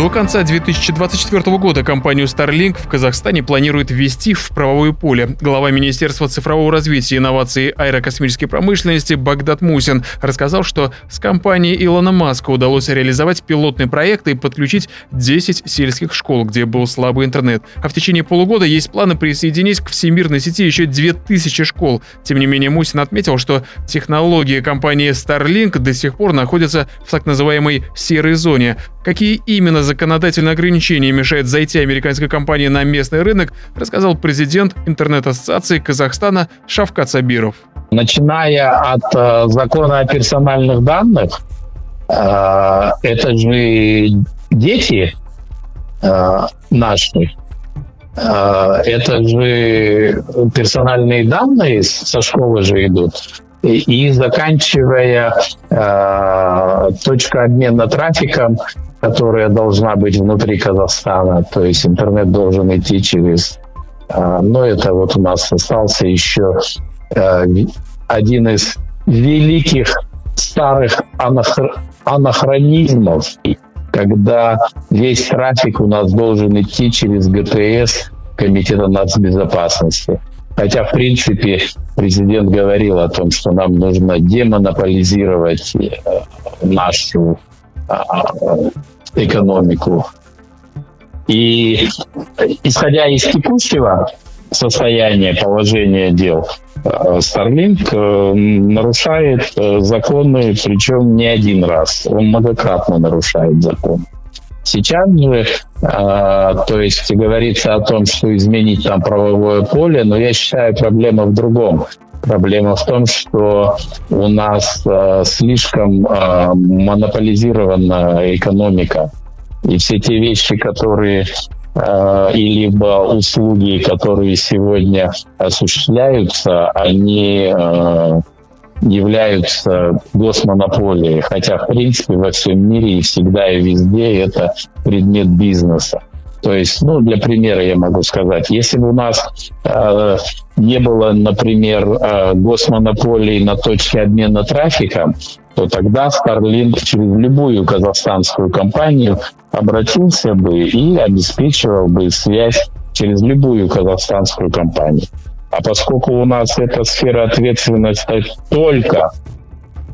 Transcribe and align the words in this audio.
До 0.00 0.08
конца 0.08 0.42
2024 0.42 1.58
года 1.58 1.84
компанию 1.84 2.24
Starlink 2.24 2.78
в 2.78 2.88
Казахстане 2.88 3.42
планирует 3.42 3.90
ввести 3.90 4.32
в 4.32 4.48
правовое 4.48 4.92
поле. 4.92 5.36
Глава 5.42 5.70
Министерства 5.70 6.26
цифрового 6.26 6.72
развития 6.72 7.16
и 7.16 7.18
инноваций 7.18 7.68
аэрокосмической 7.68 8.48
промышленности 8.48 9.12
Багдад 9.12 9.60
Мусин 9.60 10.02
рассказал, 10.22 10.62
что 10.62 10.94
с 11.10 11.18
компанией 11.18 11.84
Илона 11.84 12.12
Маска 12.12 12.48
удалось 12.48 12.88
реализовать 12.88 13.42
пилотный 13.42 13.88
проект 13.88 14.26
и 14.28 14.34
подключить 14.34 14.88
10 15.12 15.64
сельских 15.66 16.14
школ, 16.14 16.46
где 16.46 16.64
был 16.64 16.86
слабый 16.86 17.26
интернет. 17.26 17.62
А 17.76 17.88
в 17.90 17.92
течение 17.92 18.24
полугода 18.24 18.64
есть 18.64 18.90
планы 18.90 19.18
присоединить 19.18 19.80
к 19.80 19.90
всемирной 19.90 20.40
сети 20.40 20.64
еще 20.64 20.86
2000 20.86 21.64
школ. 21.64 22.02
Тем 22.22 22.38
не 22.38 22.46
менее, 22.46 22.70
Мусин 22.70 23.00
отметил, 23.00 23.36
что 23.36 23.64
технологии 23.86 24.60
компании 24.60 25.10
Starlink 25.10 25.78
до 25.78 25.92
сих 25.92 26.16
пор 26.16 26.32
находятся 26.32 26.88
в 27.04 27.10
так 27.10 27.26
называемой 27.26 27.84
серой 27.94 28.32
зоне. 28.32 28.78
Какие 29.04 29.42
именно 29.44 29.82
законодательные 29.90 30.52
ограничения 30.52 31.10
мешают 31.10 31.48
зайти 31.48 31.80
американской 31.80 32.28
компании 32.28 32.68
на 32.68 32.84
местный 32.84 33.22
рынок, 33.22 33.52
рассказал 33.74 34.14
президент 34.14 34.76
интернет-ассоциации 34.86 35.80
Казахстана 35.80 36.48
Шавкат 36.68 37.10
Сабиров. 37.10 37.56
Начиная 37.90 38.70
от 38.70 39.02
э, 39.16 39.48
закона 39.48 39.98
о 39.98 40.06
персональных 40.06 40.84
данных, 40.84 41.40
э, 42.08 42.90
это 43.02 43.36
же 43.36 44.10
дети 44.50 45.12
э, 46.02 46.40
наши, 46.70 47.32
это 48.14 49.28
же 49.28 50.24
персональные 50.54 51.28
данные 51.28 51.82
со 51.82 52.20
школы 52.20 52.62
же 52.62 52.86
идут 52.86 53.12
и 53.62 54.10
заканчивая 54.10 55.34
э, 55.68 56.90
точка 57.04 57.44
обмена 57.44 57.86
трафиком, 57.88 58.58
которая 59.00 59.48
должна 59.48 59.96
быть 59.96 60.18
внутри 60.18 60.58
Казахстана, 60.58 61.42
то 61.42 61.64
есть 61.64 61.86
интернет 61.86 62.30
должен 62.30 62.74
идти 62.74 63.02
через... 63.02 63.58
Э, 64.08 64.40
но 64.40 64.64
это 64.64 64.94
вот 64.94 65.16
у 65.16 65.20
нас 65.20 65.52
остался 65.52 66.06
еще 66.06 66.58
э, 67.14 67.44
один 68.08 68.48
из 68.48 68.76
великих 69.06 69.94
старых 70.36 71.02
анахр... 71.18 71.80
анахронизмов, 72.04 73.26
когда 73.92 74.58
весь 74.88 75.26
трафик 75.26 75.80
у 75.80 75.86
нас 75.86 76.12
должен 76.12 76.58
идти 76.60 76.90
через 76.90 77.28
ГТС 77.28 78.10
Комитета 78.36 78.88
нацбезопасности. 78.88 80.18
Хотя, 80.56 80.84
в 80.84 80.90
принципе, 80.90 81.60
президент 81.96 82.50
говорил 82.50 82.98
о 82.98 83.08
том, 83.08 83.30
что 83.30 83.52
нам 83.52 83.74
нужно 83.74 84.18
демонополизировать 84.18 85.74
э, 85.76 85.90
нашу 86.62 87.38
а, 87.88 88.32
экономику. 89.14 90.06
И 91.28 91.88
исходя 92.64 93.06
из 93.06 93.22
текущего 93.22 94.10
состояния, 94.50 95.34
положения 95.34 96.10
дел, 96.10 96.46
э, 96.84 96.88
Starlink 97.18 97.88
э, 97.92 98.34
нарушает 98.34 99.52
законы, 99.84 100.54
причем 100.62 101.16
не 101.16 101.26
один 101.26 101.64
раз. 101.64 102.06
Он 102.06 102.26
многократно 102.26 102.98
нарушает 102.98 103.62
законы. 103.62 104.04
Сейчас 104.62 105.08
же, 105.10 105.40
э, 105.40 105.46
то 105.82 106.80
есть 106.80 107.10
говорится 107.14 107.74
о 107.74 107.80
том, 107.80 108.04
что 108.06 108.34
изменить 108.36 108.84
там 108.84 109.00
правовое 109.00 109.62
поле, 109.62 110.04
но 110.04 110.16
я 110.16 110.32
считаю, 110.32 110.76
проблема 110.76 111.24
в 111.24 111.34
другом. 111.34 111.86
Проблема 112.22 112.76
в 112.76 112.84
том, 112.84 113.06
что 113.06 113.76
у 114.10 114.28
нас 114.28 114.82
э, 114.86 115.22
слишком 115.24 116.06
э, 116.06 116.54
монополизирована 116.54 118.34
экономика. 118.34 119.10
И 119.64 119.78
все 119.78 119.98
те 119.98 120.18
вещи, 120.18 120.56
которые 120.56 121.26
и 122.34 122.64
либо 122.64 123.14
услуги, 123.14 123.78
которые 123.78 124.34
сегодня 124.34 125.12
осуществляются, 125.38 126.68
они 126.70 127.54
являются 128.80 130.00
госмонополией, 130.12 131.20
хотя, 131.20 131.58
в 131.58 131.66
принципе, 131.66 132.16
во 132.16 132.30
всем 132.30 132.68
мире 132.68 132.98
и 132.98 133.02
всегда 133.02 133.50
и 133.50 133.60
везде 133.60 134.22
это 134.22 134.54
предмет 134.84 135.28
бизнеса. 135.28 136.00
То 136.42 136.54
есть, 136.54 136.80
ну, 136.82 137.00
для 137.00 137.18
примера 137.18 137.62
я 137.62 137.76
могу 137.76 138.02
сказать, 138.02 138.48
если 138.48 138.78
бы 138.78 138.90
у 138.90 138.92
нас 138.92 139.28
э, 139.64 140.16
не 140.56 140.78
было, 140.78 141.12
например, 141.12 141.86
э, 141.86 142.32
госмонополии 142.34 143.44
на 143.44 143.56
точке 143.56 144.00
обмена 144.00 144.42
трафика, 144.44 145.12
то 145.54 145.66
тогда 145.66 146.08
Starlink 146.08 146.82
через 146.82 147.14
любую 147.14 147.66
казахстанскую 147.66 148.50
компанию 148.50 149.18
обратился 149.50 150.34
бы 150.34 150.60
и 150.60 150.96
обеспечивал 150.96 151.88
бы 151.88 152.10
связь 152.10 152.70
через 152.92 153.20
любую 153.20 153.68
казахстанскую 153.68 154.50
компанию. 154.50 155.06
А 155.50 155.62
поскольку 155.62 156.12
у 156.12 156.24
нас 156.24 156.58
эта 156.58 156.84
сфера 156.84 157.24
ответственности 157.24 158.24
только 158.50 159.10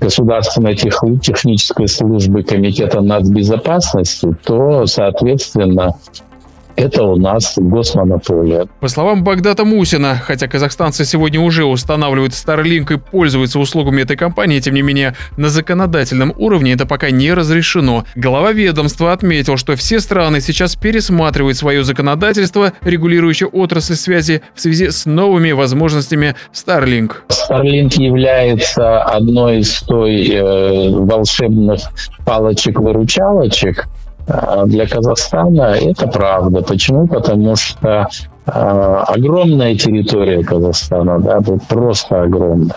Государственной 0.01 0.77
тех, 0.77 1.03
технической 1.23 1.89
службы 1.89 2.43
Комитета 2.43 3.01
нацбезопасности, 3.01 4.29
то, 4.45 4.85
соответственно, 4.87 5.95
это 6.77 7.03
у 7.05 7.17
нас 7.17 7.55
госмонополия. 7.57 8.67
По 8.81 8.89
словам 8.89 9.25
Багдата 9.25 9.65
Мусина, 9.65 10.17
хотя 10.17 10.47
казахстанцы 10.47 11.05
сегодня 11.05 11.41
уже 11.41 11.65
устанавливают 11.65 12.33
Starlink 12.33 12.95
и 12.95 12.99
пользуются 12.99 13.59
услугами 13.59 14.03
этой 14.03 14.17
компании, 14.17 14.61
тем 14.61 14.75
не 14.75 14.83
менее 14.83 15.15
на 15.37 15.49
законодательном 15.49 16.35
уровне 16.37 16.73
это 16.73 16.87
пока 16.87 17.11
не 17.11 17.33
разрешено. 17.33 18.05
Глава 18.15 18.53
ведомства 18.53 19.13
отметил, 19.13 19.57
что 19.57 19.75
все 19.77 20.01
страны 20.01 20.41
сейчас 20.41 20.77
пересматривают 20.77 21.57
свое 21.57 21.83
законодательство, 21.83 22.73
регулирующее 22.83 23.49
отрасль 23.49 23.95
связи 23.95 24.43
в 24.55 24.61
связи 24.61 24.91
с 24.91 25.07
новыми 25.07 25.53
возможностями 25.53 26.37
Starlink. 26.53 27.13
Starlink 27.29 27.95
является 28.01 29.03
одной 29.03 29.61
из 29.61 29.81
той 29.83 30.29
э, 30.29 30.91
волшебных 30.91 31.81
палочек-выручалочек, 32.25 33.87
для 34.67 34.87
Казахстана 34.87 35.77
это 35.77 36.09
правда. 36.09 36.63
Почему? 36.63 37.07
Потому 37.07 37.55
что 37.55 38.09
э, 38.47 38.51
огромная 38.51 39.77
территория 39.77 40.43
Казахстана, 40.43 41.21
да, 41.21 41.41
просто 41.69 42.23
огромная. 42.23 42.77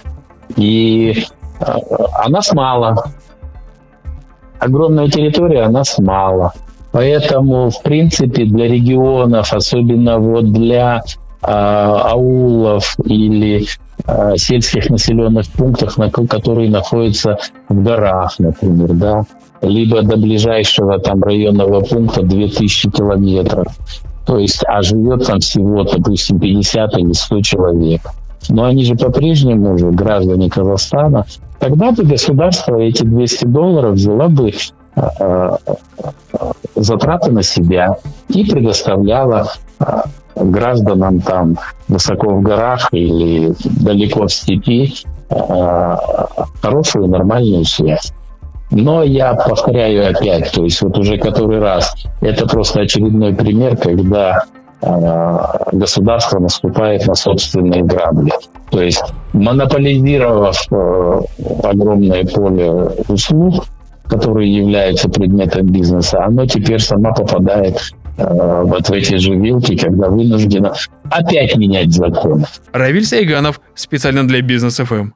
И 0.55 1.25
э, 1.59 1.63
а 1.65 2.29
нас 2.29 2.53
мало. 2.53 3.03
Огромная 4.59 5.09
территория, 5.09 5.63
а 5.63 5.69
нас 5.69 5.97
мало. 5.97 6.53
Поэтому, 6.91 7.69
в 7.69 7.81
принципе, 7.81 8.45
для 8.45 8.67
регионов, 8.67 9.53
особенно 9.53 10.19
вот 10.19 10.51
для 10.51 11.01
аулов 11.41 12.95
или 13.05 13.65
э, 14.05 14.37
сельских 14.37 14.89
населенных 14.89 15.47
пунктов, 15.47 15.97
на, 15.97 16.09
которые 16.09 16.69
находятся 16.69 17.37
в 17.69 17.83
горах, 17.83 18.39
например, 18.39 18.93
да, 18.93 19.23
либо 19.61 20.01
до 20.01 20.17
ближайшего 20.17 20.99
там 20.99 21.21
районного 21.23 21.81
пункта 21.81 22.23
2000 22.23 22.91
километров. 22.91 23.67
То 24.25 24.37
есть, 24.37 24.63
а 24.67 24.81
живет 24.81 25.25
там 25.25 25.39
всего, 25.39 25.83
допустим, 25.83 26.39
50 26.39 26.97
или 26.97 27.13
100 27.13 27.41
человек. 27.41 28.01
Но 28.49 28.65
они 28.65 28.83
же 28.85 28.95
по-прежнему 28.95 29.73
уже 29.73 29.91
граждане 29.91 30.49
Казахстана. 30.49 31.25
Тогда 31.59 31.91
бы 31.91 32.03
государство 32.03 32.75
эти 32.77 33.03
200 33.03 33.45
долларов 33.45 33.93
взяла 33.93 34.27
бы 34.27 34.51
э, 34.95 35.49
затраты 36.75 37.31
на 37.31 37.43
себя 37.43 37.97
и 38.29 38.45
предоставляла 38.45 39.51
гражданам 40.39 41.21
там 41.21 41.57
высоко 41.87 42.35
в 42.35 42.41
горах 42.41 42.89
или 42.91 43.53
далеко 43.81 44.27
в 44.27 44.33
степи 44.33 44.93
хорошую 46.61 47.07
нормальную 47.07 47.65
связь. 47.65 48.13
Но 48.71 49.03
я 49.03 49.33
повторяю 49.33 50.11
опять, 50.11 50.51
то 50.51 50.63
есть 50.63 50.81
вот 50.81 50.97
уже 50.97 51.17
который 51.17 51.59
раз, 51.59 51.95
это 52.21 52.47
просто 52.47 52.81
очередной 52.81 53.33
пример, 53.33 53.75
когда 53.77 54.43
э, 54.81 55.37
государство 55.71 56.39
наступает 56.39 57.07
на 57.07 57.15
собственные 57.15 57.83
грабли. 57.83 58.31
То 58.69 58.81
есть 58.81 59.03
монополизировав 59.33 60.55
э, 60.71 61.21
огромное 61.63 62.23
поле 62.25 62.71
услуг, 63.07 63.65
которые 64.07 64.55
являются 64.55 65.09
предметом 65.09 65.65
бизнеса, 65.67 66.23
оно 66.23 66.45
теперь 66.45 66.79
сама 66.79 67.11
попадает 67.11 67.75
э, 67.75 67.98
вот 68.19 68.89
в 68.89 68.91
эти 68.91 69.15
же 69.15 69.35
вилки, 69.35 69.77
когда 69.77 70.09
вынуждена 70.09 70.73
опять 71.09 71.55
менять 71.55 71.91
законы. 71.93 72.45
Равиль 72.71 73.05
Сайганов 73.05 73.61
специально 73.75 74.27
для 74.27 74.41
Бизнес 74.41 74.77
ФМ. 74.77 75.11